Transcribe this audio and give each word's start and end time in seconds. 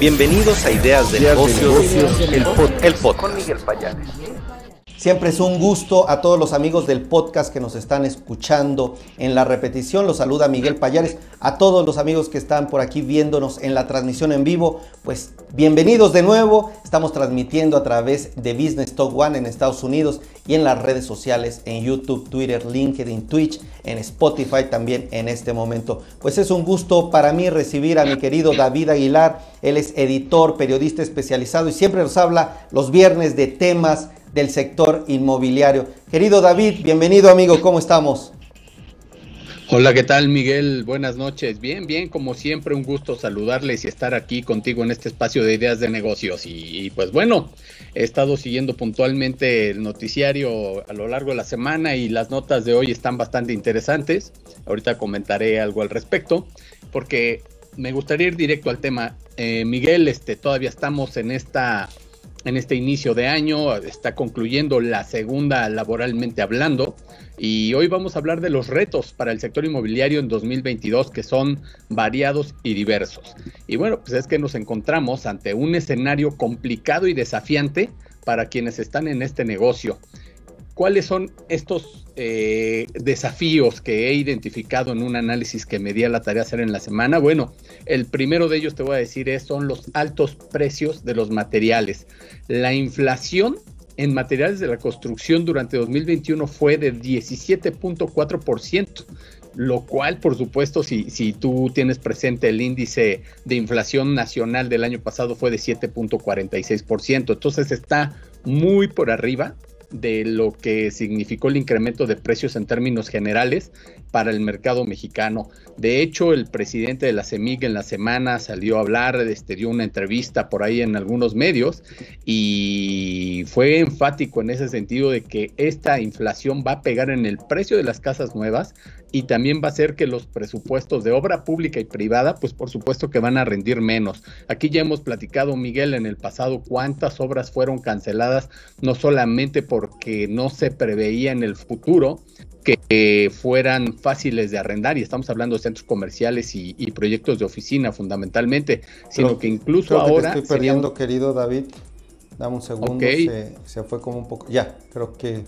Bienvenidos 0.00 0.64
a 0.64 0.70
Ideas 0.70 1.10
de 1.10 1.18
Negocios, 1.18 1.84
el, 2.30 2.44
podcast. 2.44 3.20
Con 3.20 3.34
Miguel 3.34 3.58
Payares. 3.58 4.06
Siempre 4.96 5.30
es 5.30 5.40
un 5.40 5.58
gusto 5.58 6.08
a 6.08 6.20
todos 6.20 6.38
los 6.38 6.52
amigos 6.52 6.86
del 6.86 7.02
podcast 7.02 7.52
que 7.52 7.58
nos 7.58 7.74
están 7.74 8.04
escuchando 8.04 8.96
en 9.16 9.34
la 9.34 9.44
repetición. 9.44 10.06
Los 10.06 10.18
saluda 10.18 10.46
Miguel 10.46 10.76
Payares. 10.76 11.16
A 11.40 11.58
todos 11.58 11.84
los 11.84 11.98
amigos 11.98 12.28
que 12.28 12.38
están 12.38 12.68
por 12.68 12.80
aquí 12.80 13.02
viéndonos 13.02 13.60
en 13.60 13.74
la 13.74 13.88
transmisión 13.88 14.30
en 14.30 14.44
vivo, 14.44 14.80
pues 15.02 15.32
bienvenidos 15.52 16.12
de 16.12 16.22
nuevo. 16.22 16.70
Estamos 16.84 17.12
transmitiendo 17.12 17.76
a 17.76 17.82
través 17.82 18.36
de 18.36 18.54
Business 18.54 18.94
Talk 18.94 19.16
One 19.16 19.38
en 19.38 19.46
Estados 19.46 19.82
Unidos 19.82 20.20
y 20.48 20.54
en 20.54 20.64
las 20.64 20.82
redes 20.82 21.04
sociales 21.04 21.60
en 21.66 21.84
YouTube, 21.84 22.28
Twitter, 22.28 22.64
LinkedIn, 22.66 23.28
Twitch, 23.28 23.60
en 23.84 23.98
Spotify 23.98 24.64
también 24.68 25.06
en 25.12 25.28
este 25.28 25.52
momento. 25.52 26.02
Pues 26.20 26.38
es 26.38 26.50
un 26.50 26.64
gusto 26.64 27.10
para 27.10 27.32
mí 27.32 27.50
recibir 27.50 27.98
a 27.98 28.06
mi 28.06 28.16
querido 28.16 28.54
David 28.54 28.88
Aguilar. 28.88 29.40
Él 29.62 29.76
es 29.76 29.92
editor, 29.96 30.56
periodista 30.56 31.02
especializado 31.02 31.68
y 31.68 31.72
siempre 31.72 32.02
nos 32.02 32.16
habla 32.16 32.66
los 32.72 32.90
viernes 32.90 33.36
de 33.36 33.46
temas 33.46 34.08
del 34.32 34.48
sector 34.48 35.04
inmobiliario. 35.06 35.86
Querido 36.10 36.40
David, 36.40 36.82
bienvenido 36.82 37.30
amigo, 37.30 37.60
¿cómo 37.60 37.78
estamos? 37.78 38.32
Hola, 39.70 39.92
¿qué 39.92 40.02
tal 40.02 40.30
Miguel? 40.30 40.82
Buenas 40.84 41.16
noches. 41.16 41.60
Bien, 41.60 41.86
bien, 41.86 42.08
como 42.08 42.32
siempre, 42.32 42.74
un 42.74 42.84
gusto 42.84 43.16
saludarles 43.16 43.84
y 43.84 43.88
estar 43.88 44.14
aquí 44.14 44.42
contigo 44.42 44.82
en 44.82 44.90
este 44.90 45.10
espacio 45.10 45.44
de 45.44 45.52
ideas 45.52 45.78
de 45.78 45.90
negocios. 45.90 46.46
Y, 46.46 46.90
pues 46.96 47.12
bueno, 47.12 47.50
he 47.94 48.02
estado 48.02 48.38
siguiendo 48.38 48.74
puntualmente 48.78 49.68
el 49.68 49.82
noticiario 49.82 50.88
a 50.88 50.94
lo 50.94 51.06
largo 51.06 51.32
de 51.32 51.36
la 51.36 51.44
semana 51.44 51.96
y 51.96 52.08
las 52.08 52.30
notas 52.30 52.64
de 52.64 52.72
hoy 52.72 52.90
están 52.90 53.18
bastante 53.18 53.52
interesantes. 53.52 54.32
Ahorita 54.64 54.96
comentaré 54.96 55.60
algo 55.60 55.82
al 55.82 55.90
respecto, 55.90 56.48
porque 56.90 57.42
me 57.76 57.92
gustaría 57.92 58.28
ir 58.28 58.36
directo 58.36 58.70
al 58.70 58.78
tema. 58.78 59.18
Eh, 59.36 59.66
Miguel, 59.66 60.08
este, 60.08 60.36
todavía 60.36 60.70
estamos 60.70 61.18
en 61.18 61.30
esta 61.30 61.90
en 62.44 62.56
este 62.56 62.74
inicio 62.74 63.14
de 63.14 63.26
año, 63.26 63.76
está 63.76 64.14
concluyendo 64.14 64.80
la 64.80 65.04
segunda 65.04 65.68
laboralmente 65.68 66.42
hablando 66.42 66.96
y 67.36 67.74
hoy 67.74 67.88
vamos 67.88 68.14
a 68.14 68.18
hablar 68.20 68.40
de 68.40 68.50
los 68.50 68.68
retos 68.68 69.12
para 69.12 69.32
el 69.32 69.40
sector 69.40 69.64
inmobiliario 69.64 70.20
en 70.20 70.28
2022 70.28 71.10
que 71.10 71.22
son 71.22 71.60
variados 71.88 72.54
y 72.62 72.74
diversos. 72.74 73.34
Y 73.66 73.76
bueno, 73.76 74.00
pues 74.00 74.12
es 74.12 74.26
que 74.26 74.38
nos 74.38 74.54
encontramos 74.54 75.26
ante 75.26 75.54
un 75.54 75.74
escenario 75.74 76.36
complicado 76.36 77.06
y 77.06 77.14
desafiante 77.14 77.90
para 78.24 78.46
quienes 78.46 78.78
están 78.78 79.08
en 79.08 79.22
este 79.22 79.44
negocio. 79.44 79.98
¿Cuáles 80.78 81.06
son 81.06 81.32
estos 81.48 82.06
eh, 82.14 82.86
desafíos 82.94 83.80
que 83.80 84.08
he 84.08 84.14
identificado 84.14 84.92
en 84.92 85.02
un 85.02 85.16
análisis 85.16 85.66
que 85.66 85.80
me 85.80 85.92
di 85.92 86.04
a 86.04 86.08
la 86.08 86.20
tarea 86.20 86.42
hacer 86.42 86.60
en 86.60 86.70
la 86.70 86.78
semana? 86.78 87.18
Bueno, 87.18 87.52
el 87.84 88.06
primero 88.06 88.46
de 88.46 88.58
ellos 88.58 88.76
te 88.76 88.84
voy 88.84 88.94
a 88.94 88.98
decir 88.98 89.28
es, 89.28 89.42
son 89.42 89.66
los 89.66 89.90
altos 89.92 90.36
precios 90.36 91.04
de 91.04 91.16
los 91.16 91.30
materiales. 91.30 92.06
La 92.46 92.74
inflación 92.74 93.56
en 93.96 94.14
materiales 94.14 94.60
de 94.60 94.68
la 94.68 94.76
construcción 94.76 95.44
durante 95.44 95.78
2021 95.78 96.46
fue 96.46 96.78
de 96.78 96.94
17.4%, 96.94 99.04
lo 99.56 99.80
cual, 99.80 100.20
por 100.20 100.38
supuesto, 100.38 100.84
si, 100.84 101.10
si 101.10 101.32
tú 101.32 101.72
tienes 101.74 101.98
presente 101.98 102.50
el 102.50 102.60
índice 102.60 103.22
de 103.44 103.54
inflación 103.56 104.14
nacional 104.14 104.68
del 104.68 104.84
año 104.84 105.00
pasado 105.00 105.34
fue 105.34 105.50
de 105.50 105.56
7.46%, 105.56 107.32
entonces 107.32 107.72
está 107.72 108.16
muy 108.44 108.86
por 108.86 109.10
arriba 109.10 109.56
de 109.90 110.24
lo 110.24 110.52
que 110.52 110.90
significó 110.90 111.48
el 111.48 111.56
incremento 111.56 112.06
de 112.06 112.16
precios 112.16 112.56
en 112.56 112.66
términos 112.66 113.08
generales 113.08 113.72
para 114.10 114.30
el 114.30 114.40
mercado 114.40 114.84
mexicano. 114.84 115.50
De 115.76 116.02
hecho, 116.02 116.32
el 116.32 116.46
presidente 116.46 117.06
de 117.06 117.12
la 117.12 117.24
CEMIG 117.24 117.64
en 117.64 117.74
la 117.74 117.82
semana 117.82 118.38
salió 118.38 118.78
a 118.78 118.80
hablar, 118.80 119.16
este, 119.16 119.56
dio 119.56 119.68
una 119.68 119.84
entrevista 119.84 120.48
por 120.48 120.62
ahí 120.62 120.80
en 120.80 120.96
algunos 120.96 121.34
medios 121.34 121.82
y 122.24 123.44
fue 123.46 123.78
enfático 123.78 124.40
en 124.40 124.50
ese 124.50 124.68
sentido 124.68 125.10
de 125.10 125.22
que 125.22 125.52
esta 125.56 126.00
inflación 126.00 126.64
va 126.66 126.72
a 126.72 126.82
pegar 126.82 127.10
en 127.10 127.26
el 127.26 127.38
precio 127.38 127.76
de 127.76 127.84
las 127.84 128.00
casas 128.00 128.34
nuevas 128.34 128.74
y 129.10 129.22
también 129.22 129.60
va 129.64 129.68
a 129.68 129.72
ser 129.72 129.94
que 129.94 130.06
los 130.06 130.26
presupuestos 130.26 131.04
de 131.04 131.12
obra 131.12 131.44
pública 131.44 131.80
y 131.80 131.84
privada, 131.84 132.34
pues 132.34 132.52
por 132.52 132.70
supuesto 132.70 133.10
que 133.10 133.18
van 133.18 133.38
a 133.38 133.44
rendir 133.44 133.80
menos. 133.80 134.22
Aquí 134.48 134.70
ya 134.70 134.82
hemos 134.82 135.00
platicado, 135.00 135.56
Miguel, 135.56 135.94
en 135.94 136.06
el 136.06 136.16
pasado 136.16 136.62
cuántas 136.62 137.20
obras 137.20 137.50
fueron 137.50 137.78
canceladas, 137.78 138.50
no 138.80 138.94
solamente 138.94 139.62
porque 139.62 140.28
no 140.28 140.50
se 140.50 140.70
preveía 140.70 141.32
en 141.32 141.42
el 141.42 141.56
futuro 141.56 142.20
que 142.64 143.30
fueran 143.34 143.94
fáciles 143.94 144.50
de 144.50 144.58
arrendar, 144.58 144.98
y 144.98 145.02
estamos 145.02 145.30
hablando 145.30 145.56
de 145.56 145.62
centros 145.62 145.84
comerciales 145.84 146.54
y, 146.54 146.74
proyectos 146.92 147.38
de 147.38 147.46
oficina 147.46 147.92
fundamentalmente, 147.92 148.82
sino 149.10 149.38
que 149.38 149.46
incluso 149.46 149.98
ahora... 149.98 150.34
estoy 150.34 150.42
perdiendo, 150.42 150.92
querido 150.92 151.32
David. 151.32 151.64
Dame 152.36 152.56
un 152.56 152.62
segundo, 152.62 153.00
se, 153.00 153.54
se 153.64 153.82
fue 153.84 154.00
como 154.00 154.18
un 154.18 154.28
poco... 154.28 154.46
Ya, 154.48 154.76
creo 154.92 155.14
que... 155.14 155.44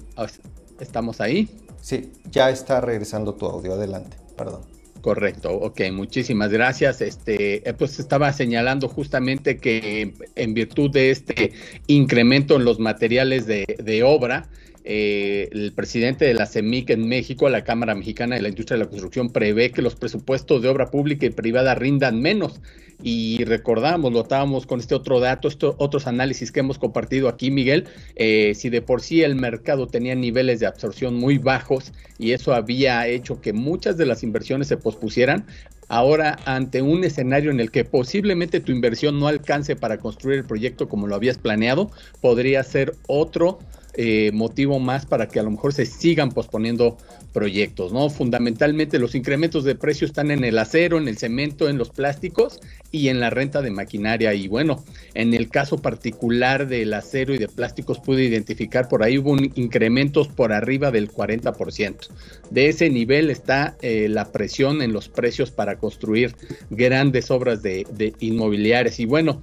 ¿Estamos 0.81 1.21
ahí? 1.21 1.49
Sí, 1.81 2.13
ya 2.31 2.51
está 2.51 2.81
regresando 2.81 3.35
tu 3.35 3.47
audio. 3.47 3.75
Adelante, 3.75 4.17
perdón. 4.37 4.63
Correcto, 5.01 5.51
ok, 5.53 5.81
muchísimas 5.93 6.51
gracias. 6.51 7.01
Este, 7.01 7.69
eh, 7.69 7.73
pues 7.73 7.99
estaba 7.99 8.33
señalando 8.33 8.87
justamente 8.89 9.57
que 9.57 10.13
en 10.35 10.55
virtud 10.55 10.91
de 10.91 11.11
este 11.11 11.53
incremento 11.87 12.57
en 12.57 12.65
los 12.65 12.79
materiales 12.79 13.47
de, 13.47 13.65
de 13.83 14.03
obra, 14.03 14.49
eh, 14.85 15.49
el 15.53 15.73
presidente 15.73 16.25
de 16.25 16.35
la 16.35 16.47
CEMIC 16.47 16.91
en 16.91 17.07
México, 17.07 17.49
la 17.49 17.65
Cámara 17.65 17.95
Mexicana 17.95 18.37
de 18.37 18.43
la 18.43 18.49
Industria 18.49 18.79
de 18.79 18.85
la 18.85 18.91
Construcción, 18.91 19.31
prevé 19.31 19.71
que 19.71 19.83
los 19.83 19.95
presupuestos 19.95 20.63
de 20.63 20.69
obra 20.69 20.91
pública 20.91 21.27
y 21.27 21.31
privada 21.31 21.75
rindan 21.75 22.21
menos. 22.21 22.61
Y 23.03 23.45
recordamos, 23.45 24.13
lo 24.13 24.23
estábamos 24.23 24.67
con 24.67 24.81
este 24.81 24.95
otro 24.95 25.21
dato, 25.21 25.49
estos 25.49 25.75
otros 25.79 26.07
análisis 26.07 26.53
que 26.53 26.61
hemos 26.61 26.79
compartido 26.79 27.29
aquí, 27.29 27.51
Miguel, 27.51 27.89
eh, 28.17 28.55
si 28.55 28.69
de 28.69 28.83
por 28.83 29.01
sí 29.01 29.23
el 29.23 29.37
mercado 29.37 29.87
tenía 29.87 30.15
niveles 30.15 30.61
de 30.61 30.67
absorción 30.67 31.15
muy 31.15 31.39
bajos 31.39 31.93
y 32.19 32.33
eso 32.33 32.53
había 32.53 33.07
hecho 33.07 33.41
que 33.41 33.55
muchas 33.55 33.97
de 33.97 34.05
las 34.05 34.23
inversiones 34.23 34.69
se 34.69 34.77
pospusieran, 34.77 35.47
ahora 35.91 36.39
ante 36.47 36.83
un 36.83 37.03
escenario 37.03 37.51
en 37.51 37.59
el 37.59 37.73
que 37.73 37.85
posiblemente 37.85 38.61
tu 38.61 38.71
inversión 38.71 39.19
no 39.19 39.27
alcance 39.27 39.75
para 39.75 39.99
construir 39.99 40.39
el 40.39 40.45
proyecto 40.45 40.89
como 40.89 41.09
lo 41.09 41.17
habías 41.17 41.37
planeado, 41.37 41.91
podría 42.21 42.63
ser 42.63 42.95
otro 43.09 43.59
eh, 43.95 44.31
motivo 44.33 44.79
más 44.79 45.05
para 45.05 45.27
que 45.27 45.41
a 45.41 45.43
lo 45.43 45.51
mejor 45.51 45.73
se 45.73 45.85
sigan 45.85 46.31
posponiendo 46.31 46.97
proyectos, 47.33 47.93
¿no? 47.93 48.09
Fundamentalmente 48.09 49.01
los 49.01 49.17
incrementos 49.17 49.65
de 49.65 49.75
precio 49.75 50.07
están 50.07 50.31
en 50.31 50.45
el 50.45 50.59
acero, 50.59 50.97
en 50.97 51.09
el 51.09 51.19
cemento, 51.19 51.69
en 51.69 51.77
los 51.77 51.91
plásticos 51.91 52.61
y 52.93 53.09
en 53.09 53.19
la 53.19 53.31
renta 53.31 53.63
de 53.63 53.71
maquinaria. 53.71 54.33
Y 54.35 54.47
bueno, 54.47 54.85
en 55.15 55.35
el 55.35 55.49
caso 55.49 55.79
particular 55.79 56.69
del 56.69 56.95
acero 56.95 57.35
y 57.35 57.39
de 57.39 57.49
plásticos 57.49 57.99
pude 57.99 58.25
identificar 58.25 58.89
por 58.89 59.03
ahí 59.03 59.19
hubo 59.19 59.37
incrementos 59.55 60.29
por 60.29 60.53
arriba 60.53 60.91
del 60.91 61.11
40%. 61.11 62.09
De 62.51 62.69
ese 62.69 62.91
nivel 62.91 63.29
está 63.29 63.77
eh, 63.83 64.09
la 64.09 64.31
presión 64.31 64.83
en 64.83 64.93
los 64.93 65.09
precios 65.09 65.51
para 65.51 65.77
construir 65.81 66.37
grandes 66.71 67.31
obras 67.31 67.63
de, 67.63 67.87
de 67.93 68.13
inmobiliarias. 68.21 69.01
Y 69.01 69.07
bueno, 69.07 69.41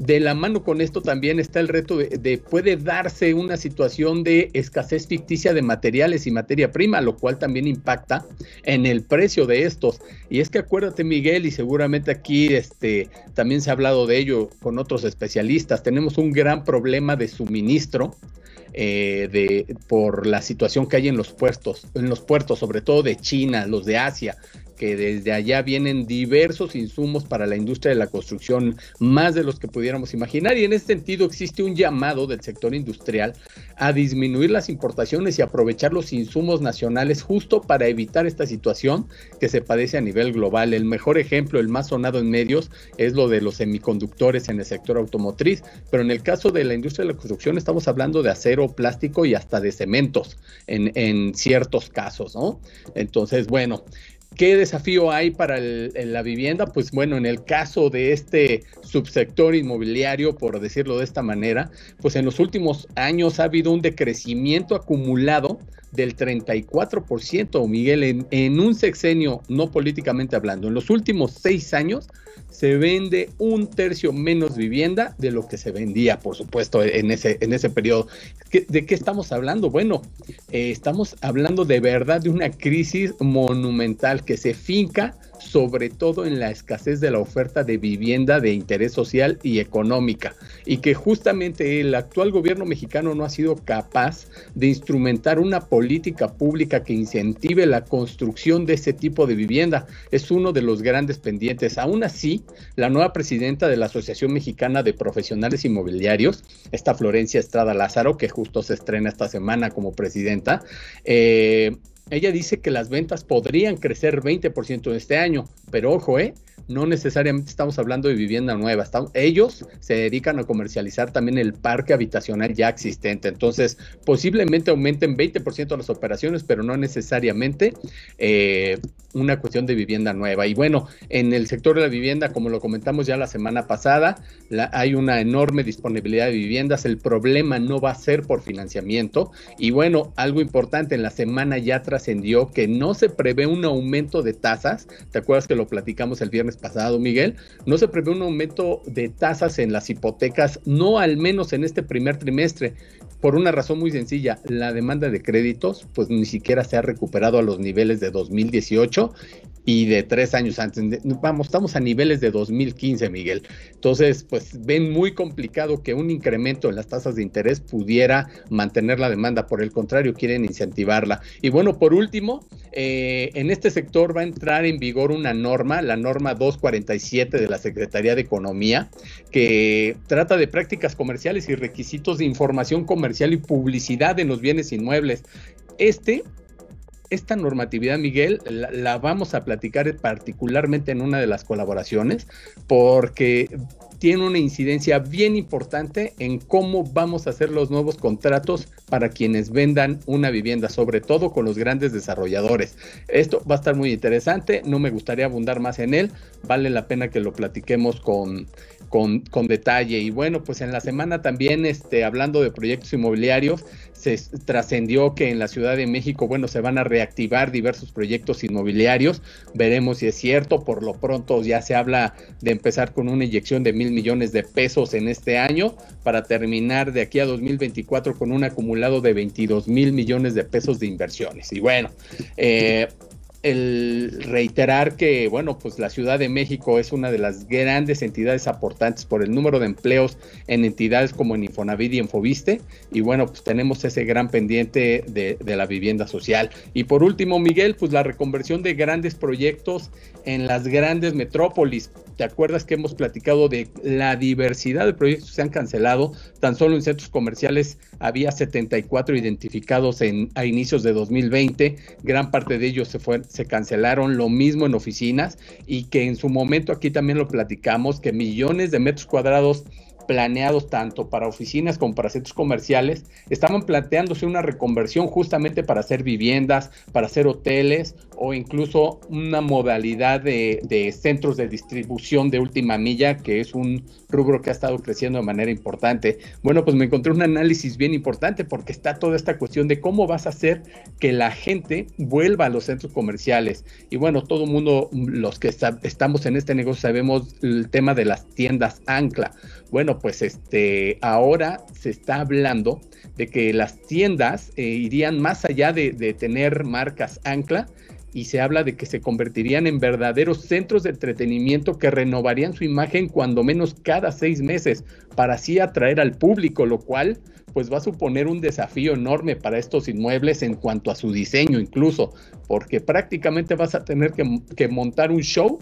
de 0.00 0.18
la 0.18 0.34
mano 0.34 0.64
con 0.64 0.80
esto 0.80 1.02
también 1.02 1.38
está 1.38 1.60
el 1.60 1.68
reto 1.68 1.98
de, 1.98 2.38
puede 2.38 2.78
darse 2.78 3.34
una 3.34 3.58
situación 3.58 4.24
de 4.24 4.48
escasez 4.54 5.06
ficticia 5.06 5.52
de 5.52 5.60
materiales 5.60 6.26
y 6.26 6.30
materia 6.30 6.72
prima, 6.72 7.02
lo 7.02 7.16
cual 7.16 7.38
también 7.38 7.66
impacta 7.66 8.24
en 8.64 8.86
el 8.86 9.02
precio 9.02 9.46
de 9.46 9.64
estos. 9.64 10.00
Y 10.30 10.40
es 10.40 10.48
que 10.48 10.58
acuérdate 10.58 11.04
Miguel, 11.04 11.44
y 11.44 11.50
seguramente 11.50 12.10
aquí 12.10 12.54
este, 12.54 13.10
también 13.34 13.60
se 13.60 13.68
ha 13.68 13.74
hablado 13.74 14.06
de 14.06 14.16
ello 14.16 14.48
con 14.62 14.78
otros 14.78 15.04
especialistas, 15.04 15.82
tenemos 15.82 16.16
un 16.16 16.32
gran 16.32 16.64
problema 16.64 17.14
de 17.14 17.28
suministro. 17.28 18.16
Eh, 18.72 19.28
de, 19.32 19.76
por 19.88 20.28
la 20.28 20.40
situación 20.42 20.86
que 20.86 20.96
hay 20.96 21.08
en 21.08 21.16
los 21.16 21.32
puertos, 21.32 21.88
en 21.94 22.08
los 22.08 22.20
puertos, 22.20 22.60
sobre 22.60 22.80
todo 22.80 23.02
de 23.02 23.16
China, 23.16 23.66
los 23.66 23.84
de 23.84 23.98
Asia, 23.98 24.36
que 24.80 24.96
desde 24.96 25.30
allá 25.30 25.60
vienen 25.60 26.06
diversos 26.06 26.74
insumos 26.74 27.24
para 27.24 27.46
la 27.46 27.54
industria 27.54 27.92
de 27.92 27.98
la 27.98 28.06
construcción, 28.06 28.78
más 28.98 29.34
de 29.34 29.44
los 29.44 29.58
que 29.58 29.68
pudiéramos 29.68 30.14
imaginar. 30.14 30.56
Y 30.56 30.64
en 30.64 30.72
ese 30.72 30.86
sentido 30.86 31.26
existe 31.26 31.62
un 31.62 31.76
llamado 31.76 32.26
del 32.26 32.40
sector 32.40 32.74
industrial 32.74 33.34
a 33.76 33.92
disminuir 33.92 34.50
las 34.50 34.70
importaciones 34.70 35.38
y 35.38 35.42
aprovechar 35.42 35.92
los 35.92 36.14
insumos 36.14 36.62
nacionales 36.62 37.20
justo 37.20 37.60
para 37.60 37.88
evitar 37.88 38.24
esta 38.24 38.46
situación 38.46 39.06
que 39.38 39.50
se 39.50 39.60
padece 39.60 39.98
a 39.98 40.00
nivel 40.00 40.32
global. 40.32 40.72
El 40.72 40.86
mejor 40.86 41.18
ejemplo, 41.18 41.60
el 41.60 41.68
más 41.68 41.88
sonado 41.88 42.18
en 42.18 42.30
medios, 42.30 42.70
es 42.96 43.12
lo 43.12 43.28
de 43.28 43.42
los 43.42 43.56
semiconductores 43.56 44.48
en 44.48 44.60
el 44.60 44.64
sector 44.64 44.96
automotriz, 44.96 45.62
pero 45.90 46.02
en 46.02 46.10
el 46.10 46.22
caso 46.22 46.52
de 46.52 46.64
la 46.64 46.72
industria 46.72 47.04
de 47.04 47.12
la 47.12 47.18
construcción 47.18 47.58
estamos 47.58 47.86
hablando 47.86 48.22
de 48.22 48.30
acero, 48.30 48.68
plástico 48.68 49.26
y 49.26 49.34
hasta 49.34 49.60
de 49.60 49.72
cementos 49.72 50.38
en, 50.66 50.90
en 50.94 51.34
ciertos 51.34 51.90
casos, 51.90 52.34
¿no? 52.34 52.60
Entonces, 52.94 53.46
bueno, 53.46 53.84
¿Qué 54.36 54.56
desafío 54.56 55.10
hay 55.10 55.32
para 55.32 55.58
la 55.60 56.22
vivienda? 56.22 56.66
Pues 56.66 56.92
bueno, 56.92 57.16
en 57.16 57.26
el 57.26 57.44
caso 57.44 57.90
de 57.90 58.12
este 58.12 58.62
subsector 58.82 59.54
inmobiliario, 59.54 60.36
por 60.36 60.60
decirlo 60.60 60.98
de 60.98 61.04
esta 61.04 61.22
manera, 61.22 61.70
pues 62.00 62.16
en 62.16 62.24
los 62.24 62.38
últimos 62.38 62.88
años 62.94 63.38
ha 63.38 63.44
habido 63.44 63.70
un 63.70 63.82
decrecimiento 63.82 64.74
acumulado 64.74 65.58
del 65.92 66.16
34%, 66.16 67.66
Miguel, 67.68 68.26
en, 68.30 68.60
un 68.60 68.74
sexenio, 68.74 69.42
no 69.48 69.70
políticamente 69.70 70.36
hablando. 70.36 70.68
En 70.68 70.74
los 70.74 70.90
últimos 70.90 71.32
seis 71.32 71.74
años 71.74 72.08
se 72.50 72.76
vende 72.76 73.30
un 73.38 73.68
tercio 73.68 74.12
menos 74.12 74.56
vivienda 74.56 75.14
de 75.18 75.30
lo 75.30 75.46
que 75.46 75.56
se 75.56 75.72
vendía, 75.72 76.18
por 76.18 76.36
supuesto, 76.36 76.82
en 76.82 77.10
ese, 77.10 77.38
en 77.40 77.52
ese 77.52 77.70
periodo. 77.70 78.08
¿De 78.68 78.86
qué 78.86 78.94
estamos 78.94 79.32
hablando? 79.32 79.70
Bueno, 79.70 80.02
eh, 80.50 80.70
estamos 80.70 81.16
hablando 81.20 81.64
de 81.64 81.80
verdad 81.80 82.20
de 82.20 82.30
una 82.30 82.50
crisis 82.50 83.14
monumental 83.20 84.24
que 84.24 84.36
se 84.36 84.54
finca 84.54 85.16
sobre 85.40 85.90
todo 85.90 86.26
en 86.26 86.38
la 86.38 86.50
escasez 86.50 87.00
de 87.00 87.10
la 87.10 87.18
oferta 87.18 87.64
de 87.64 87.78
vivienda 87.78 88.40
de 88.40 88.52
interés 88.52 88.92
social 88.92 89.38
y 89.42 89.58
económica, 89.58 90.34
y 90.64 90.78
que 90.78 90.94
justamente 90.94 91.80
el 91.80 91.94
actual 91.94 92.30
gobierno 92.30 92.64
mexicano 92.64 93.14
no 93.14 93.24
ha 93.24 93.30
sido 93.30 93.56
capaz 93.56 94.26
de 94.54 94.66
instrumentar 94.66 95.38
una 95.38 95.60
política 95.60 96.32
pública 96.32 96.84
que 96.84 96.92
incentive 96.92 97.66
la 97.66 97.84
construcción 97.84 98.66
de 98.66 98.74
ese 98.74 98.92
tipo 98.92 99.26
de 99.26 99.34
vivienda. 99.34 99.86
Es 100.10 100.30
uno 100.30 100.52
de 100.52 100.62
los 100.62 100.82
grandes 100.82 101.18
pendientes. 101.18 101.78
Aún 101.78 102.04
así, 102.04 102.44
la 102.76 102.90
nueva 102.90 103.12
presidenta 103.12 103.68
de 103.68 103.76
la 103.76 103.86
Asociación 103.86 104.32
Mexicana 104.32 104.82
de 104.82 104.94
Profesionales 104.94 105.64
Inmobiliarios, 105.64 106.44
esta 106.72 106.94
Florencia 106.94 107.40
Estrada 107.40 107.74
Lázaro, 107.74 108.16
que 108.16 108.28
justo 108.28 108.62
se 108.62 108.74
estrena 108.74 109.08
esta 109.08 109.28
semana 109.28 109.70
como 109.70 109.92
presidenta, 109.92 110.62
eh, 111.04 111.76
ella 112.10 112.32
dice 112.32 112.60
que 112.60 112.70
las 112.70 112.88
ventas 112.88 113.24
podrían 113.24 113.76
crecer 113.76 114.20
20% 114.20 114.92
este 114.94 115.16
año, 115.16 115.44
pero 115.70 115.92
ojo, 115.92 116.18
¿eh? 116.18 116.34
No 116.68 116.86
necesariamente 116.86 117.50
estamos 117.50 117.78
hablando 117.78 118.08
de 118.08 118.14
vivienda 118.14 118.54
nueva. 118.54 118.84
ellos 119.14 119.66
se 119.80 119.94
dedican 119.94 120.38
a 120.38 120.44
comercializar 120.44 121.12
también 121.12 121.38
el 121.38 121.54
parque 121.54 121.92
habitacional 121.92 122.54
ya 122.54 122.68
existente. 122.68 123.28
Entonces, 123.28 123.78
posiblemente 124.04 124.70
aumenten 124.70 125.16
20% 125.16 125.76
las 125.76 125.90
operaciones, 125.90 126.42
pero 126.44 126.62
no 126.62 126.76
necesariamente 126.76 127.74
eh, 128.18 128.78
una 129.12 129.40
cuestión 129.40 129.66
de 129.66 129.74
vivienda 129.74 130.12
nueva. 130.12 130.46
Y 130.46 130.54
bueno, 130.54 130.86
en 131.08 131.32
el 131.32 131.46
sector 131.46 131.76
de 131.76 131.82
la 131.82 131.88
vivienda, 131.88 132.32
como 132.32 132.48
lo 132.48 132.60
comentamos 132.60 133.06
ya 133.06 133.16
la 133.16 133.26
semana 133.26 133.66
pasada, 133.66 134.22
hay 134.72 134.94
una 134.94 135.20
enorme 135.20 135.64
disponibilidad 135.64 136.26
de 136.26 136.32
viviendas. 136.32 136.84
El 136.84 136.98
problema 136.98 137.58
no 137.58 137.80
va 137.80 137.90
a 137.90 137.94
ser 137.94 138.22
por 138.22 138.42
financiamiento. 138.42 139.32
Y 139.58 139.70
bueno, 139.70 140.12
algo 140.16 140.40
importante, 140.40 140.94
en 140.94 141.02
la 141.02 141.10
semana 141.10 141.58
ya 141.58 141.82
trascendió 141.82 142.50
que 142.50 142.68
no 142.68 142.94
se 142.94 143.08
prevé 143.08 143.46
un 143.46 143.64
aumento 143.64 144.22
de 144.22 144.32
tasas. 144.32 144.86
¿Te 145.10 145.18
acuerdas 145.18 145.48
que 145.48 145.56
lo 145.56 145.66
platicamos 145.66 146.20
el 146.20 146.30
pasado, 146.56 146.98
Miguel, 146.98 147.36
no 147.66 147.78
se 147.78 147.88
prevé 147.88 148.12
un 148.12 148.22
aumento 148.22 148.82
de 148.86 149.08
tasas 149.08 149.58
en 149.58 149.72
las 149.72 149.90
hipotecas, 149.90 150.60
no 150.64 150.98
al 150.98 151.16
menos 151.16 151.52
en 151.52 151.64
este 151.64 151.82
primer 151.82 152.18
trimestre, 152.18 152.74
por 153.20 153.36
una 153.36 153.52
razón 153.52 153.78
muy 153.78 153.90
sencilla, 153.90 154.38
la 154.44 154.72
demanda 154.72 155.10
de 155.10 155.22
créditos 155.22 155.86
pues 155.94 156.08
ni 156.08 156.24
siquiera 156.24 156.64
se 156.64 156.76
ha 156.76 156.82
recuperado 156.82 157.38
a 157.38 157.42
los 157.42 157.58
niveles 157.58 158.00
de 158.00 158.10
2018 158.10 159.12
y 159.70 159.84
de 159.86 160.02
tres 160.02 160.34
años 160.34 160.58
antes. 160.58 161.00
Vamos, 161.04 161.46
estamos 161.46 161.76
a 161.76 161.80
niveles 161.80 162.20
de 162.20 162.32
2015, 162.32 163.08
Miguel. 163.08 163.46
Entonces, 163.72 164.24
pues 164.28 164.58
ven 164.66 164.90
muy 164.90 165.12
complicado 165.14 165.80
que 165.84 165.94
un 165.94 166.10
incremento 166.10 166.68
en 166.68 166.74
las 166.74 166.88
tasas 166.88 167.14
de 167.14 167.22
interés 167.22 167.60
pudiera 167.60 168.26
mantener 168.48 168.98
la 168.98 169.08
demanda. 169.08 169.46
Por 169.46 169.62
el 169.62 169.70
contrario, 169.70 170.12
quieren 170.12 170.44
incentivarla. 170.44 171.20
Y 171.40 171.50
bueno, 171.50 171.78
por 171.78 171.94
último, 171.94 172.44
eh, 172.72 173.30
en 173.34 173.52
este 173.52 173.70
sector 173.70 174.16
va 174.16 174.22
a 174.22 174.24
entrar 174.24 174.64
en 174.64 174.78
vigor 174.78 175.12
una 175.12 175.34
norma, 175.34 175.82
la 175.82 175.96
norma 175.96 176.34
247 176.34 177.38
de 177.38 177.48
la 177.48 177.58
Secretaría 177.58 178.16
de 178.16 178.22
Economía, 178.22 178.90
que 179.30 179.96
trata 180.08 180.36
de 180.36 180.48
prácticas 180.48 180.96
comerciales 180.96 181.48
y 181.48 181.54
requisitos 181.54 182.18
de 182.18 182.24
información 182.24 182.84
comercial 182.84 183.32
y 183.32 183.36
publicidad 183.36 184.18
en 184.18 184.26
los 184.26 184.40
bienes 184.40 184.72
inmuebles. 184.72 185.22
Este 185.78 186.24
esta 187.10 187.36
normatividad, 187.36 187.98
Miguel, 187.98 188.40
la, 188.48 188.98
vamos 188.98 189.34
a 189.34 189.44
platicar 189.44 189.96
particularmente 189.96 190.92
en 190.92 191.02
una 191.02 191.18
de 191.18 191.26
las 191.26 191.44
colaboraciones, 191.44 192.26
porque 192.66 193.48
tiene 193.98 194.26
una 194.26 194.38
incidencia 194.38 194.98
bien 194.98 195.36
importante 195.36 196.14
en 196.18 196.38
cómo 196.38 196.84
vamos 196.84 197.26
a 197.26 197.30
hacer 197.30 197.50
los 197.50 197.70
nuevos 197.70 197.98
contratos 197.98 198.66
para 198.88 199.10
quienes 199.10 199.50
vendan 199.50 200.00
una 200.06 200.30
vivienda, 200.30 200.70
sobre 200.70 201.02
todo 201.02 201.32
con 201.32 201.44
los 201.44 201.58
grandes 201.58 201.92
desarrolladores. 201.92 202.76
Esto 203.08 203.42
va 203.48 203.56
a 203.56 203.58
estar 203.58 203.76
muy 203.76 203.92
interesante, 203.92 204.62
no 204.64 204.78
me 204.78 204.90
gustaría 204.90 205.26
abundar 205.26 205.60
más 205.60 205.78
en 205.80 205.92
él, 205.92 206.10
vale 206.44 206.70
la 206.70 206.88
pena 206.88 207.08
que 207.08 207.20
lo 207.20 207.34
platiquemos 207.34 208.00
con, 208.00 208.46
con, 208.90 209.46
detalle. 209.46 209.98
Y 210.00 210.10
bueno, 210.10 210.42
pues 210.42 210.60
en 210.60 210.72
la 210.72 210.80
semana 210.80 211.22
también, 211.22 211.64
este, 211.64 212.04
hablando 212.04 212.42
de 212.42 212.50
proyectos 212.50 212.92
inmobiliarios, 212.92 213.64
se 213.92 214.18
trascendió 214.44 215.14
que 215.14 215.30
en 215.30 215.38
la 215.38 215.46
Ciudad 215.46 215.76
de 215.76 215.86
México, 215.86 216.26
bueno, 216.26 216.48
se 216.48 216.60
van 216.60 216.76
a 216.76 216.84
reactivar 216.84 217.52
diversos 217.52 217.92
proyectos 217.92 218.42
inmobiliarios. 218.42 219.22
Veremos 219.54 219.98
si 219.98 220.08
es 220.08 220.16
cierto. 220.16 220.64
Por 220.64 220.82
lo 220.82 220.94
pronto 220.94 221.42
ya 221.42 221.62
se 221.62 221.74
habla 221.74 222.14
de 222.40 222.50
empezar 222.50 222.92
con 222.92 223.08
una 223.08 223.24
inyección 223.24 223.62
de 223.62 223.72
mil 223.72 223.92
millones 223.92 224.32
de 224.32 224.42
pesos 224.42 224.92
en 224.94 225.08
este 225.08 225.38
año 225.38 225.76
para 226.02 226.24
terminar 226.24 226.92
de 226.92 227.02
aquí 227.02 227.20
a 227.20 227.26
2024 227.26 228.18
con 228.18 228.32
un 228.32 228.42
acumulado 228.42 229.00
de 229.00 229.12
22 229.12 229.68
mil 229.68 229.92
millones 229.92 230.34
de 230.34 230.44
pesos 230.44 230.80
de 230.80 230.86
inversiones. 230.86 231.52
Y 231.52 231.60
bueno, 231.60 231.90
eh, 232.36 232.88
el 233.42 234.22
reiterar 234.22 234.96
que, 234.96 235.28
bueno, 235.28 235.58
pues 235.58 235.78
la 235.78 235.88
Ciudad 235.88 236.18
de 236.18 236.28
México 236.28 236.78
es 236.78 236.92
una 236.92 237.10
de 237.10 237.18
las 237.18 237.48
grandes 237.48 238.02
entidades 238.02 238.46
aportantes 238.46 239.06
por 239.06 239.22
el 239.22 239.34
número 239.34 239.58
de 239.58 239.66
empleos 239.66 240.18
en 240.46 240.64
entidades 240.64 241.12
como 241.12 241.34
en 241.34 241.44
Infonavit 241.44 241.94
y 241.94 241.98
en 241.98 242.08
Fobiste. 242.08 242.60
Y 242.92 243.00
bueno, 243.00 243.26
pues 243.26 243.42
tenemos 243.42 243.84
ese 243.84 244.04
gran 244.04 244.28
pendiente 244.28 245.04
de, 245.08 245.38
la 245.56 245.66
vivienda 245.66 246.06
social. 246.06 246.50
Y 246.74 246.84
por 246.84 247.02
último, 247.02 247.38
Miguel, 247.38 247.76
pues 247.76 247.92
la 247.92 248.02
reconversión 248.02 248.62
de 248.62 248.74
grandes 248.74 249.14
proyectos 249.14 249.90
en 250.24 250.46
las 250.46 250.68
grandes 250.68 251.14
metrópolis. 251.14 251.90
¿Te 252.16 252.24
acuerdas 252.24 252.64
que 252.64 252.74
hemos 252.74 252.94
platicado 252.94 253.48
de 253.48 253.68
la 253.82 254.14
diversidad 254.16 254.84
de 254.84 254.92
proyectos 254.92 255.30
que 255.30 255.36
se 255.36 255.42
han 255.42 255.48
cancelado? 255.48 256.12
Tan 256.40 256.54
solo 256.54 256.76
en 256.76 256.82
centros 256.82 257.08
comerciales 257.08 257.78
había 257.98 258.30
74 258.30 259.16
identificados 259.16 260.02
en, 260.02 260.28
a 260.34 260.44
inicios 260.44 260.82
de 260.82 260.92
2020. 260.92 261.76
Gran 262.02 262.30
parte 262.30 262.58
de 262.58 262.66
ellos 262.66 262.88
se, 262.88 262.98
fue, 262.98 263.22
se 263.30 263.46
cancelaron. 263.46 264.16
Lo 264.16 264.28
mismo 264.28 264.66
en 264.66 264.74
oficinas 264.74 265.38
y 265.66 265.84
que 265.84 266.04
en 266.04 266.16
su 266.16 266.28
momento 266.28 266.72
aquí 266.72 266.90
también 266.90 267.18
lo 267.18 267.28
platicamos, 267.28 268.00
que 268.00 268.12
millones 268.12 268.70
de 268.70 268.80
metros 268.80 269.06
cuadrados 269.06 269.64
planeados 270.06 270.68
tanto 270.68 271.08
para 271.08 271.28
oficinas 271.28 271.78
como 271.78 271.94
para 271.94 272.10
centros 272.10 272.34
comerciales, 272.34 273.04
estaban 273.28 273.62
planteándose 273.62 274.26
una 274.26 274.42
reconversión 274.42 275.06
justamente 275.06 275.62
para 275.62 275.80
hacer 275.80 276.02
viviendas, 276.02 276.72
para 276.90 277.06
hacer 277.06 277.28
hoteles 277.28 277.94
o 278.22 278.34
incluso 278.34 279.00
una 279.08 279.40
modalidad 279.40 280.20
de, 280.20 280.94
centros 280.94 281.38
de 281.38 281.48
distribución 281.48 282.28
de 282.28 282.38
última 282.38 282.76
milla, 282.76 283.16
que 283.16 283.40
es 283.40 283.54
un 283.54 283.82
rubro 284.10 284.42
que 284.42 284.50
ha 284.50 284.52
estado 284.52 284.78
creciendo 284.78 285.18
de 285.18 285.24
manera 285.24 285.50
importante. 285.50 286.18
Bueno, 286.42 286.62
pues 286.62 286.76
me 286.76 286.84
encontré 286.84 287.12
un 287.12 287.22
análisis 287.22 287.78
bien 287.78 287.94
importante 287.94 288.44
porque 288.44 288.72
está 288.72 288.98
toda 288.98 289.16
esta 289.16 289.38
cuestión 289.38 289.68
de 289.68 289.80
cómo 289.80 290.06
vas 290.06 290.26
a 290.26 290.28
hacer 290.28 290.62
que 290.98 291.12
la 291.12 291.30
gente 291.30 291.86
vuelva 291.96 292.44
a 292.44 292.48
los 292.50 292.64
centros 292.64 292.92
comerciales. 292.92 293.64
Y 293.88 293.96
bueno, 293.96 294.22
todo 294.22 294.44
el 294.44 294.50
mundo, 294.50 294.90
los 294.92 295.38
que 295.38 295.48
estamos 295.48 296.26
en 296.26 296.36
este 296.36 296.54
negocio, 296.54 296.82
sabemos 296.82 297.36
el 297.40 297.70
tema 297.70 297.94
de 297.94 298.04
las 298.04 298.28
tiendas 298.28 298.82
ancla. 298.84 299.32
Bueno, 299.70 299.98
pues 299.98 300.20
este, 300.20 300.98
ahora 301.00 301.64
se 301.72 301.88
está 301.88 302.20
hablando 302.20 302.82
de 303.16 303.28
que 303.28 303.54
las 303.54 303.80
tiendas 303.80 304.52
eh, 304.56 304.62
irían 304.64 305.22
más 305.22 305.46
allá 305.46 305.72
de, 305.72 305.92
de 305.92 306.12
tener 306.12 306.64
marcas 306.64 307.18
ancla 307.24 307.66
y 308.12 308.24
se 308.24 308.40
habla 308.40 308.64
de 308.64 308.76
que 308.76 308.86
se 308.86 309.00
convertirían 309.00 309.66
en 309.66 309.78
verdaderos 309.78 310.42
centros 310.42 310.82
de 310.82 310.90
entretenimiento 310.90 311.78
que 311.78 311.90
renovarían 311.90 312.52
su 312.52 312.64
imagen 312.64 313.08
cuando 313.08 313.44
menos 313.44 313.74
cada 313.82 314.10
seis 314.12 314.40
meses 314.40 314.84
para 315.14 315.34
así 315.34 315.58
atraer 315.58 316.00
al 316.00 316.12
público, 316.12 316.66
lo 316.66 316.78
cual 316.78 317.18
pues 317.52 317.72
va 317.72 317.78
a 317.78 317.80
suponer 317.80 318.26
un 318.28 318.40
desafío 318.40 318.94
enorme 318.94 319.36
para 319.36 319.58
estos 319.58 319.88
inmuebles 319.88 320.42
en 320.42 320.54
cuanto 320.54 320.90
a 320.90 320.94
su 320.94 321.12
diseño 321.12 321.58
incluso, 321.58 322.12
porque 322.46 322.80
prácticamente 322.80 323.54
vas 323.54 323.74
a 323.74 323.84
tener 323.84 324.12
que, 324.12 324.40
que 324.56 324.68
montar 324.68 325.10
un 325.10 325.22
show 325.22 325.58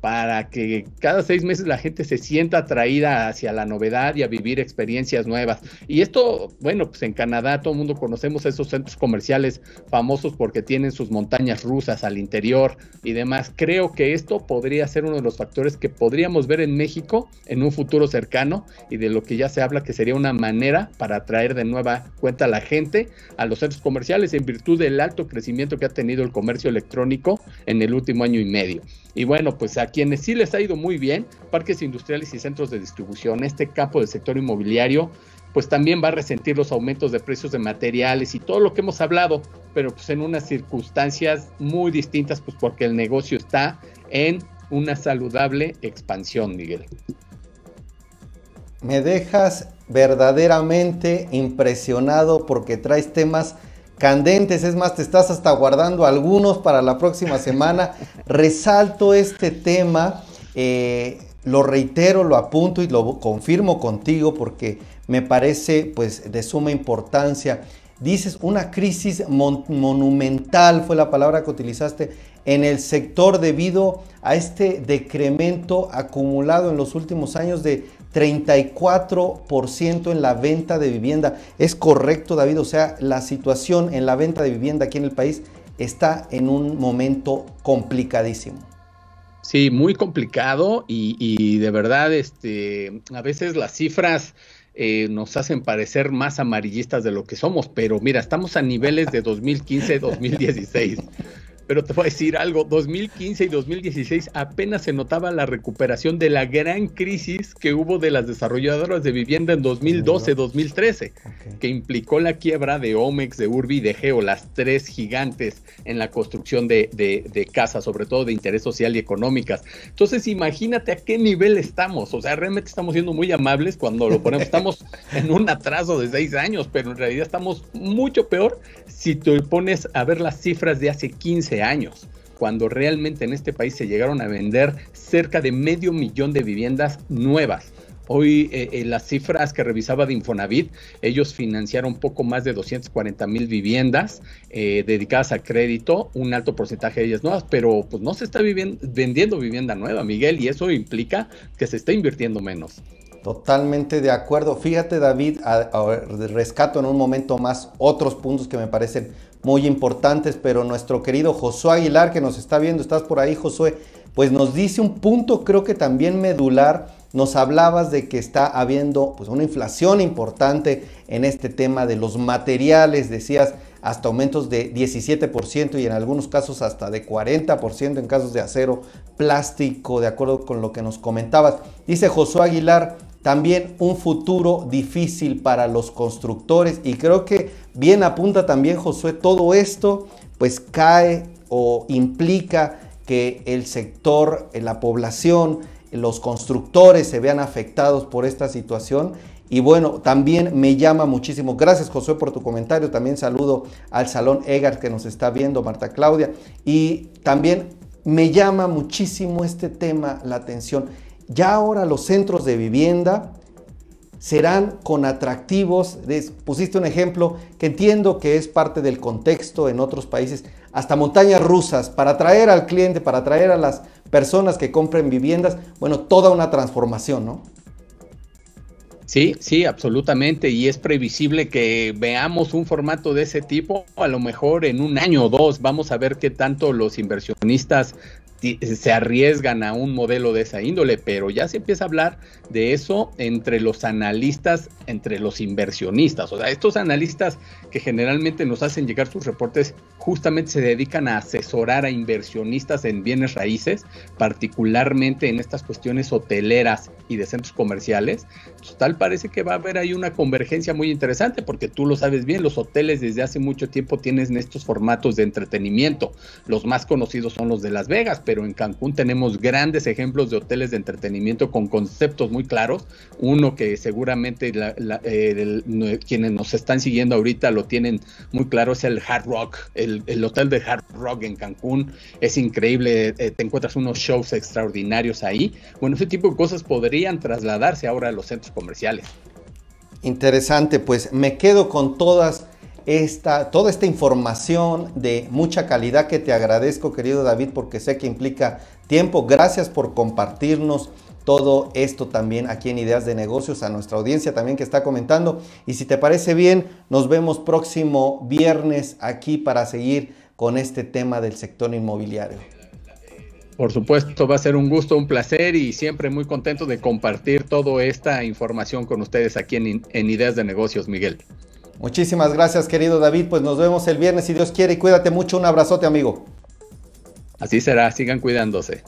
para 0.00 0.48
que 0.48 0.86
cada 0.98 1.22
seis 1.22 1.44
meses 1.44 1.66
la 1.66 1.78
gente 1.78 2.04
se 2.04 2.18
sienta 2.18 2.58
atraída 2.58 3.28
hacia 3.28 3.52
la 3.52 3.66
novedad 3.66 4.14
y 4.16 4.22
a 4.22 4.28
vivir 4.28 4.58
experiencias 4.58 5.26
nuevas. 5.26 5.60
Y 5.88 6.00
esto, 6.00 6.52
bueno, 6.60 6.88
pues 6.88 7.02
en 7.02 7.12
Canadá 7.12 7.60
todo 7.60 7.72
el 7.74 7.78
mundo 7.78 7.94
conocemos 7.94 8.46
esos 8.46 8.68
centros 8.68 8.96
comerciales 8.96 9.60
famosos 9.90 10.34
porque 10.34 10.62
tienen 10.62 10.92
sus 10.92 11.10
montañas 11.10 11.62
rusas 11.64 12.04
al 12.04 12.18
interior 12.18 12.76
y 13.02 13.12
demás. 13.12 13.52
Creo 13.54 13.92
que 13.92 14.14
esto 14.14 14.46
podría 14.46 14.86
ser 14.88 15.04
uno 15.04 15.16
de 15.16 15.22
los 15.22 15.36
factores 15.36 15.76
que 15.76 15.88
podríamos 15.88 16.46
ver 16.46 16.60
en 16.60 16.76
México 16.76 17.28
en 17.46 17.62
un 17.62 17.72
futuro 17.72 18.06
cercano 18.06 18.64
y 18.88 18.96
de 18.96 19.10
lo 19.10 19.22
que 19.22 19.36
ya 19.36 19.48
se 19.48 19.62
habla 19.62 19.82
que 19.82 19.92
sería 19.92 20.14
una 20.14 20.32
manera 20.32 20.90
para 20.98 21.16
atraer 21.16 21.54
de 21.54 21.64
nueva 21.64 22.06
cuenta 22.20 22.46
a 22.46 22.48
la 22.48 22.60
gente 22.60 23.08
a 23.36 23.46
los 23.46 23.58
centros 23.58 23.82
comerciales 23.82 24.32
en 24.34 24.44
virtud 24.44 24.78
del 24.78 25.00
alto 25.00 25.26
crecimiento 25.26 25.78
que 25.78 25.86
ha 25.86 25.90
tenido 25.90 26.22
el 26.22 26.32
comercio 26.32 26.70
electrónico 26.70 27.40
en 27.66 27.82
el 27.82 27.94
último 27.94 28.24
año 28.24 28.40
y 28.40 28.44
medio. 28.44 28.82
Y 29.14 29.24
bueno, 29.24 29.58
pues 29.58 29.76
a 29.76 29.89
quienes 29.92 30.20
sí 30.20 30.34
les 30.34 30.54
ha 30.54 30.60
ido 30.60 30.76
muy 30.76 30.98
bien, 30.98 31.26
parques 31.50 31.82
industriales 31.82 32.32
y 32.34 32.38
centros 32.38 32.70
de 32.70 32.78
distribución, 32.78 33.44
este 33.44 33.66
campo 33.66 34.00
del 34.00 34.08
sector 34.08 34.36
inmobiliario 34.36 35.10
pues 35.52 35.68
también 35.68 36.02
va 36.02 36.08
a 36.08 36.12
resentir 36.12 36.56
los 36.56 36.70
aumentos 36.72 37.12
de 37.12 37.20
precios 37.20 37.52
de 37.52 37.58
materiales 37.58 38.34
y 38.34 38.38
todo 38.38 38.60
lo 38.60 38.72
que 38.72 38.82
hemos 38.82 39.00
hablado, 39.00 39.42
pero 39.74 39.90
pues 39.90 40.08
en 40.10 40.20
unas 40.20 40.46
circunstancias 40.46 41.48
muy 41.58 41.90
distintas, 41.90 42.40
pues 42.40 42.56
porque 42.60 42.84
el 42.84 42.94
negocio 42.94 43.36
está 43.36 43.80
en 44.10 44.38
una 44.70 44.94
saludable 44.94 45.74
expansión, 45.82 46.56
Miguel. 46.56 46.86
Me 48.82 49.00
dejas 49.02 49.68
verdaderamente 49.88 51.28
impresionado 51.32 52.46
porque 52.46 52.76
traes 52.76 53.12
temas 53.12 53.56
candentes, 54.00 54.64
es 54.64 54.74
más, 54.74 54.96
te 54.96 55.02
estás 55.02 55.30
hasta 55.30 55.52
guardando 55.52 56.06
algunos 56.06 56.58
para 56.58 56.82
la 56.82 56.98
próxima 56.98 57.38
semana. 57.38 57.92
Resalto 58.26 59.14
este 59.14 59.52
tema, 59.52 60.24
eh, 60.56 61.20
lo 61.44 61.62
reitero, 61.62 62.24
lo 62.24 62.36
apunto 62.36 62.82
y 62.82 62.88
lo 62.88 63.20
confirmo 63.20 63.78
contigo 63.78 64.34
porque 64.34 64.78
me 65.06 65.22
parece 65.22 65.92
pues 65.94 66.32
de 66.32 66.42
suma 66.42 66.72
importancia. 66.72 67.60
Dices 68.00 68.38
una 68.40 68.70
crisis 68.70 69.28
monumental 69.28 70.84
fue 70.86 70.96
la 70.96 71.10
palabra 71.10 71.44
que 71.44 71.50
utilizaste 71.50 72.10
en 72.46 72.64
el 72.64 72.78
sector 72.78 73.38
debido 73.38 74.02
a 74.22 74.34
este 74.34 74.80
decremento 74.80 75.90
acumulado 75.92 76.70
en 76.70 76.78
los 76.78 76.94
últimos 76.94 77.36
años 77.36 77.62
de 77.62 77.86
34% 78.12 80.10
en 80.10 80.22
la 80.22 80.34
venta 80.34 80.78
de 80.78 80.90
vivienda. 80.90 81.40
¿Es 81.58 81.74
correcto, 81.74 82.36
David? 82.36 82.60
O 82.60 82.64
sea, 82.64 82.96
la 83.00 83.20
situación 83.20 83.94
en 83.94 84.06
la 84.06 84.16
venta 84.16 84.42
de 84.42 84.50
vivienda 84.50 84.86
aquí 84.86 84.98
en 84.98 85.04
el 85.04 85.12
país 85.12 85.42
está 85.78 86.28
en 86.30 86.48
un 86.48 86.78
momento 86.78 87.46
complicadísimo. 87.62 88.58
Sí, 89.42 89.70
muy 89.70 89.94
complicado 89.94 90.84
y, 90.86 91.58
de 91.58 91.70
verdad, 91.70 92.12
este, 92.12 93.00
a 93.12 93.22
veces 93.22 93.56
las 93.56 93.72
cifras 93.72 94.34
eh, 94.74 95.08
nos 95.10 95.36
hacen 95.36 95.62
parecer 95.62 96.10
más 96.10 96.38
amarillistas 96.38 97.02
de 97.02 97.10
lo 97.10 97.24
que 97.24 97.36
somos, 97.36 97.68
pero 97.68 97.98
mira, 98.00 98.20
estamos 98.20 98.56
a 98.56 98.62
niveles 98.62 99.10
de 99.10 99.24
2015-2016. 99.24 101.02
Pero 101.70 101.84
te 101.84 101.92
voy 101.92 102.02
a 102.02 102.04
decir 102.06 102.36
algo, 102.36 102.64
2015 102.64 103.44
y 103.44 103.46
2016 103.46 104.30
apenas 104.34 104.82
se 104.82 104.92
notaba 104.92 105.30
la 105.30 105.46
recuperación 105.46 106.18
de 106.18 106.28
la 106.28 106.44
gran 106.44 106.88
crisis 106.88 107.54
que 107.54 107.74
hubo 107.74 108.00
de 108.00 108.10
las 108.10 108.26
desarrolladoras 108.26 109.04
de 109.04 109.12
vivienda 109.12 109.52
en 109.52 109.62
2012-2013, 109.62 111.12
que 111.60 111.68
implicó 111.68 112.18
la 112.18 112.32
quiebra 112.38 112.80
de 112.80 112.96
Omex, 112.96 113.36
de 113.36 113.46
Urbi 113.46 113.76
y 113.76 113.80
de 113.82 113.94
Geo, 113.94 114.20
las 114.20 114.52
tres 114.52 114.88
gigantes 114.88 115.62
en 115.84 116.00
la 116.00 116.10
construcción 116.10 116.66
de, 116.66 116.90
de 116.92 117.44
casas, 117.44 117.84
sobre 117.84 118.04
todo 118.04 118.24
de 118.24 118.32
interés 118.32 118.64
social 118.64 118.96
y 118.96 118.98
económicas. 118.98 119.62
Entonces 119.86 120.26
imagínate 120.26 120.90
a 120.90 120.96
qué 120.96 121.18
nivel 121.18 121.56
estamos, 121.56 122.12
o 122.14 122.20
sea, 122.20 122.34
realmente 122.34 122.68
estamos 122.68 122.94
siendo 122.94 123.12
muy 123.12 123.30
amables 123.30 123.76
cuando 123.76 124.10
lo 124.10 124.20
ponemos, 124.20 124.42
estamos 124.42 124.84
en 125.12 125.30
un 125.30 125.48
atraso 125.48 126.00
de 126.00 126.08
seis 126.08 126.34
años, 126.34 126.68
pero 126.72 126.90
en 126.90 126.96
realidad 126.96 127.22
estamos 127.22 127.62
mucho 127.74 128.28
peor 128.28 128.60
si 128.88 129.14
te 129.14 129.40
pones 129.40 129.88
a 129.94 130.02
ver 130.02 130.20
las 130.20 130.40
cifras 130.40 130.80
de 130.80 130.90
hace 130.90 131.10
15 131.10 131.59
años, 131.62 132.08
cuando 132.38 132.68
realmente 132.68 133.24
en 133.24 133.32
este 133.32 133.52
país 133.52 133.74
se 133.74 133.86
llegaron 133.86 134.20
a 134.20 134.26
vender 134.26 134.74
cerca 134.92 135.40
de 135.40 135.52
medio 135.52 135.92
millón 135.92 136.32
de 136.32 136.42
viviendas 136.42 136.98
nuevas. 137.08 137.72
Hoy 138.12 138.50
eh, 138.52 138.70
eh, 138.72 138.84
las 138.86 139.06
cifras 139.06 139.52
que 139.52 139.62
revisaba 139.62 140.04
de 140.04 140.14
Infonavit, 140.14 140.72
ellos 141.00 141.32
financiaron 141.32 141.94
poco 141.94 142.24
más 142.24 142.42
de 142.42 142.52
240 142.52 143.24
mil 143.28 143.46
viviendas 143.46 144.20
eh, 144.48 144.82
dedicadas 144.84 145.30
a 145.30 145.38
crédito, 145.38 146.10
un 146.14 146.34
alto 146.34 146.56
porcentaje 146.56 147.02
de 147.02 147.06
ellas 147.06 147.22
nuevas, 147.22 147.44
pero 147.48 147.86
pues 147.88 148.02
no 148.02 148.12
se 148.14 148.24
está 148.24 148.40
vendiendo 148.42 149.38
vivienda 149.38 149.76
nueva, 149.76 150.02
Miguel, 150.02 150.42
y 150.42 150.48
eso 150.48 150.72
implica 150.72 151.28
que 151.56 151.68
se 151.68 151.76
está 151.76 151.92
invirtiendo 151.92 152.40
menos. 152.40 152.82
Totalmente 153.22 154.00
de 154.00 154.10
acuerdo. 154.10 154.56
Fíjate, 154.56 154.98
David, 154.98 155.38
rescato 156.32 156.80
en 156.80 156.86
un 156.86 156.96
momento 156.96 157.38
más 157.38 157.70
otros 157.78 158.16
puntos 158.16 158.48
que 158.48 158.56
me 158.56 158.66
parecen 158.66 159.12
muy 159.42 159.66
importantes, 159.66 160.38
pero 160.40 160.64
nuestro 160.64 161.02
querido 161.02 161.32
Josué 161.32 161.72
Aguilar, 161.72 162.12
que 162.12 162.20
nos 162.20 162.38
está 162.38 162.58
viendo, 162.58 162.82
estás 162.82 163.02
por 163.02 163.20
ahí, 163.20 163.34
Josué, 163.34 163.78
pues 164.14 164.32
nos 164.32 164.54
dice 164.54 164.80
un 164.80 164.94
punto, 164.96 165.44
creo 165.44 165.64
que 165.64 165.74
también 165.74 166.20
medular. 166.20 166.98
Nos 167.12 167.34
hablabas 167.34 167.90
de 167.90 168.08
que 168.08 168.18
está 168.18 168.46
habiendo 168.46 169.14
pues, 169.16 169.28
una 169.28 169.42
inflación 169.42 170.00
importante 170.00 170.84
en 171.08 171.24
este 171.24 171.48
tema 171.48 171.86
de 171.86 171.96
los 171.96 172.16
materiales, 172.18 173.10
decías 173.10 173.54
hasta 173.82 174.08
aumentos 174.08 174.50
de 174.50 174.72
17% 174.72 175.80
y 175.80 175.86
en 175.86 175.92
algunos 175.92 176.28
casos 176.28 176.62
hasta 176.62 176.90
de 176.90 177.06
40% 177.06 177.98
en 177.98 178.06
casos 178.06 178.32
de 178.32 178.40
acero, 178.40 178.82
plástico, 179.16 180.00
de 180.00 180.06
acuerdo 180.06 180.44
con 180.44 180.60
lo 180.60 180.72
que 180.72 180.82
nos 180.82 180.98
comentabas. 180.98 181.56
Dice 181.86 182.08
Josué 182.08 182.42
Aguilar, 182.42 182.98
también 183.22 183.74
un 183.78 183.96
futuro 183.96 184.66
difícil 184.70 185.40
para 185.40 185.68
los 185.68 185.90
constructores 185.90 186.80
y 186.84 186.94
creo 186.94 187.24
que 187.24 187.50
bien 187.74 188.02
apunta 188.02 188.46
también 188.46 188.76
Josué, 188.76 189.12
todo 189.12 189.52
esto 189.54 190.08
pues 190.38 190.60
cae 190.60 191.28
o 191.50 191.84
implica 191.88 192.80
que 193.04 193.42
el 193.44 193.66
sector, 193.66 194.48
la 194.54 194.80
población, 194.80 195.60
los 195.90 196.20
constructores 196.20 197.08
se 197.08 197.20
vean 197.20 197.40
afectados 197.40 198.04
por 198.04 198.24
esta 198.24 198.48
situación. 198.48 199.14
Y 199.48 199.58
bueno, 199.58 199.94
también 199.94 200.58
me 200.58 200.76
llama 200.76 201.06
muchísimo. 201.06 201.56
Gracias 201.56 201.90
Josué 201.90 202.14
por 202.14 202.30
tu 202.30 202.40
comentario. 202.40 202.92
También 202.92 203.16
saludo 203.16 203.64
al 203.90 204.08
Salón 204.08 204.40
Egar 204.46 204.78
que 204.78 204.90
nos 204.90 205.06
está 205.06 205.30
viendo, 205.30 205.64
Marta 205.64 205.88
Claudia. 205.88 206.30
Y 206.64 207.08
también 207.24 207.70
me 208.04 208.30
llama 208.30 208.68
muchísimo 208.68 209.44
este 209.44 209.68
tema 209.68 210.20
la 210.24 210.36
atención 210.36 210.86
ya 211.30 211.54
ahora 211.54 211.86
los 211.86 212.04
centros 212.04 212.44
de 212.44 212.56
vivienda 212.56 213.32
serán 214.18 214.78
con 214.82 215.06
atractivos, 215.06 215.98
pusiste 216.44 216.76
un 216.76 216.84
ejemplo 216.84 217.36
que 217.58 217.66
entiendo 217.66 218.18
que 218.18 218.36
es 218.36 218.48
parte 218.48 218.82
del 218.82 219.00
contexto 219.00 219.68
en 219.70 219.80
otros 219.80 220.06
países, 220.06 220.44
hasta 220.72 220.94
montañas 220.94 221.40
rusas, 221.40 221.88
para 221.88 222.12
atraer 222.12 222.50
al 222.50 222.66
cliente, 222.66 223.00
para 223.00 223.18
atraer 223.18 223.50
a 223.50 223.56
las 223.56 223.82
personas 224.10 224.58
que 224.58 224.70
compren 224.70 225.08
viviendas, 225.08 225.56
bueno, 225.78 226.00
toda 226.00 226.30
una 226.30 226.50
transformación, 226.50 227.24
¿no? 227.24 227.42
Sí, 229.10 229.34
sí, 229.40 229.64
absolutamente. 229.64 230.50
Y 230.50 230.68
es 230.68 230.78
previsible 230.78 231.48
que 231.48 231.92
veamos 231.98 232.54
un 232.54 232.64
formato 232.64 233.12
de 233.12 233.22
ese 233.22 233.42
tipo. 233.42 233.84
A 233.96 234.06
lo 234.06 234.20
mejor 234.20 234.64
en 234.64 234.80
un 234.80 234.98
año 234.98 235.24
o 235.24 235.28
dos 235.28 235.60
vamos 235.60 235.90
a 235.90 235.98
ver 235.98 236.16
qué 236.16 236.30
tanto 236.30 236.72
los 236.72 236.96
inversionistas 236.96 237.96
se 238.40 238.92
arriesgan 238.92 239.62
a 239.62 239.72
un 239.72 239.94
modelo 239.94 240.32
de 240.32 240.42
esa 240.42 240.62
índole, 240.62 240.98
pero 240.98 241.30
ya 241.30 241.46
se 241.48 241.58
empieza 241.58 241.84
a 241.84 241.88
hablar 241.88 242.18
de 242.48 242.72
eso 242.72 243.12
entre 243.18 243.60
los 243.60 243.84
analistas, 243.84 244.70
entre 244.86 245.18
los 245.18 245.40
inversionistas. 245.40 246.32
O 246.32 246.38
sea, 246.38 246.48
estos 246.48 246.76
analistas 246.76 247.38
que 247.70 247.80
generalmente 247.80 248.46
nos 248.46 248.62
hacen 248.62 248.86
llegar 248.86 249.08
sus 249.08 249.26
reportes 249.26 249.74
justamente 249.98 250.50
se 250.50 250.60
dedican 250.60 251.06
a 251.08 251.18
asesorar 251.18 251.84
a 251.84 251.90
inversionistas 251.90 252.84
en 252.84 253.02
bienes 253.02 253.34
raíces, 253.34 253.84
particularmente 254.16 255.28
en 255.28 255.38
estas 255.38 255.62
cuestiones 255.62 256.12
hoteleras 256.12 256.90
y 257.08 257.16
de 257.16 257.26
centros 257.26 257.52
comerciales. 257.52 258.26
tal 258.78 258.96
parece 258.96 259.28
que 259.28 259.42
va 259.42 259.52
a 259.52 259.56
haber 259.56 259.76
ahí 259.76 259.92
una 259.92 260.12
convergencia 260.12 260.72
muy 260.72 260.90
interesante, 260.90 261.42
porque 261.42 261.68
tú 261.68 261.84
lo 261.84 261.96
sabes 261.96 262.24
bien, 262.24 262.42
los 262.42 262.56
hoteles 262.56 263.00
desde 263.00 263.22
hace 263.22 263.38
mucho 263.38 263.68
tiempo 263.68 263.98
tienen 263.98 264.36
estos 264.36 264.64
formatos 264.64 265.16
de 265.16 265.24
entretenimiento. 265.24 266.12
Los 266.46 266.64
más 266.64 266.86
conocidos 266.86 267.34
son 267.34 267.48
los 267.48 267.62
de 267.62 267.70
Las 267.70 267.88
Vegas, 267.88 268.20
pero 268.30 268.44
en 268.44 268.52
Cancún 268.52 268.94
tenemos 268.94 269.40
grandes 269.40 269.88
ejemplos 269.88 270.30
de 270.30 270.36
hoteles 270.36 270.70
de 270.70 270.76
entretenimiento 270.76 271.50
con 271.50 271.66
conceptos 271.66 272.30
muy 272.30 272.44
claros. 272.44 272.86
Uno 273.18 273.56
que 273.56 273.76
seguramente 273.76 274.52
eh, 275.02 275.98
quienes 276.06 276.30
nos 276.30 276.54
están 276.54 276.78
siguiendo 276.78 277.16
ahorita 277.16 277.50
lo 277.50 277.64
tienen 277.64 278.00
muy 278.30 278.44
claro 278.44 278.70
es 278.70 278.84
el 278.84 279.02
Hard 279.04 279.24
Rock, 279.26 279.58
el, 279.74 280.24
hotel 280.24 280.48
de 280.48 280.62
Hard 280.64 280.84
Rock 280.94 281.24
en 281.24 281.34
Cancún. 281.34 281.90
Es 282.20 282.38
increíble, 282.38 283.14
eh, 283.18 283.32
te 283.32 283.42
encuentras 283.42 283.74
unos 283.74 283.98
shows 283.98 284.32
extraordinarios 284.32 285.24
ahí. 285.24 285.52
Bueno, 285.80 285.96
ese 285.96 286.06
tipo 286.06 286.30
de 286.30 286.36
cosas 286.36 286.62
podrían 286.62 287.18
trasladarse 287.18 287.88
ahora 287.88 288.10
a 288.10 288.12
los 288.12 288.26
centros 288.26 288.52
comerciales. 288.52 289.06
Interesante, 290.02 290.78
pues 290.78 291.12
me 291.12 291.36
quedo 291.36 291.68
con 291.68 291.98
todas 291.98 292.46
esta, 292.90 293.52
toda 293.52 293.70
esta 293.70 293.86
información 293.86 294.90
de 294.96 295.28
mucha 295.30 295.68
calidad 295.68 296.08
que 296.08 296.18
te 296.18 296.32
agradezco, 296.32 296.92
querido 296.92 297.22
David, 297.22 297.50
porque 297.54 297.78
sé 297.78 297.96
que 297.96 298.08
implica 298.08 298.58
tiempo. 298.88 299.26
Gracias 299.26 299.68
por 299.68 299.94
compartirnos 299.94 300.90
todo 301.24 301.70
esto 301.74 302.08
también 302.08 302.50
aquí 302.50 302.68
en 302.68 302.78
Ideas 302.78 303.06
de 303.06 303.14
Negocios, 303.14 303.62
a 303.62 303.68
nuestra 303.68 303.96
audiencia 303.96 304.34
también 304.34 304.56
que 304.56 304.64
está 304.64 304.82
comentando. 304.82 305.40
Y 305.66 305.74
si 305.74 305.84
te 305.84 305.98
parece 305.98 306.34
bien, 306.34 306.66
nos 306.88 307.08
vemos 307.08 307.38
próximo 307.38 308.26
viernes 308.28 308.96
aquí 308.98 309.38
para 309.38 309.66
seguir 309.66 310.12
con 310.34 310.58
este 310.58 310.82
tema 310.82 311.20
del 311.20 311.36
sector 311.36 311.72
inmobiliario. 311.72 312.38
Por 313.56 313.70
supuesto, 313.70 314.26
va 314.26 314.34
a 314.34 314.38
ser 314.38 314.56
un 314.56 314.68
gusto, 314.68 314.96
un 314.96 315.06
placer 315.06 315.54
y 315.54 315.72
siempre 315.72 316.10
muy 316.10 316.24
contento 316.24 316.66
de 316.66 316.80
compartir 316.80 317.44
toda 317.44 317.84
esta 317.84 318.24
información 318.24 318.84
con 318.84 319.00
ustedes 319.00 319.36
aquí 319.36 319.54
en, 319.54 319.82
en 319.90 320.10
Ideas 320.10 320.34
de 320.34 320.42
Negocios, 320.42 320.88
Miguel. 320.88 321.18
Muchísimas 321.80 322.34
gracias, 322.34 322.68
querido 322.68 323.00
David. 323.00 323.26
Pues 323.30 323.40
nos 323.40 323.56
vemos 323.56 323.88
el 323.88 323.96
viernes 323.96 324.26
si 324.26 324.34
Dios 324.34 324.52
quiere 324.52 324.74
y 324.74 324.76
cuídate 324.76 325.10
mucho. 325.10 325.38
Un 325.38 325.46
abrazote, 325.46 325.86
amigo. 325.86 326.26
Así 327.38 327.62
será, 327.62 327.90
sigan 327.90 328.20
cuidándose. 328.20 328.84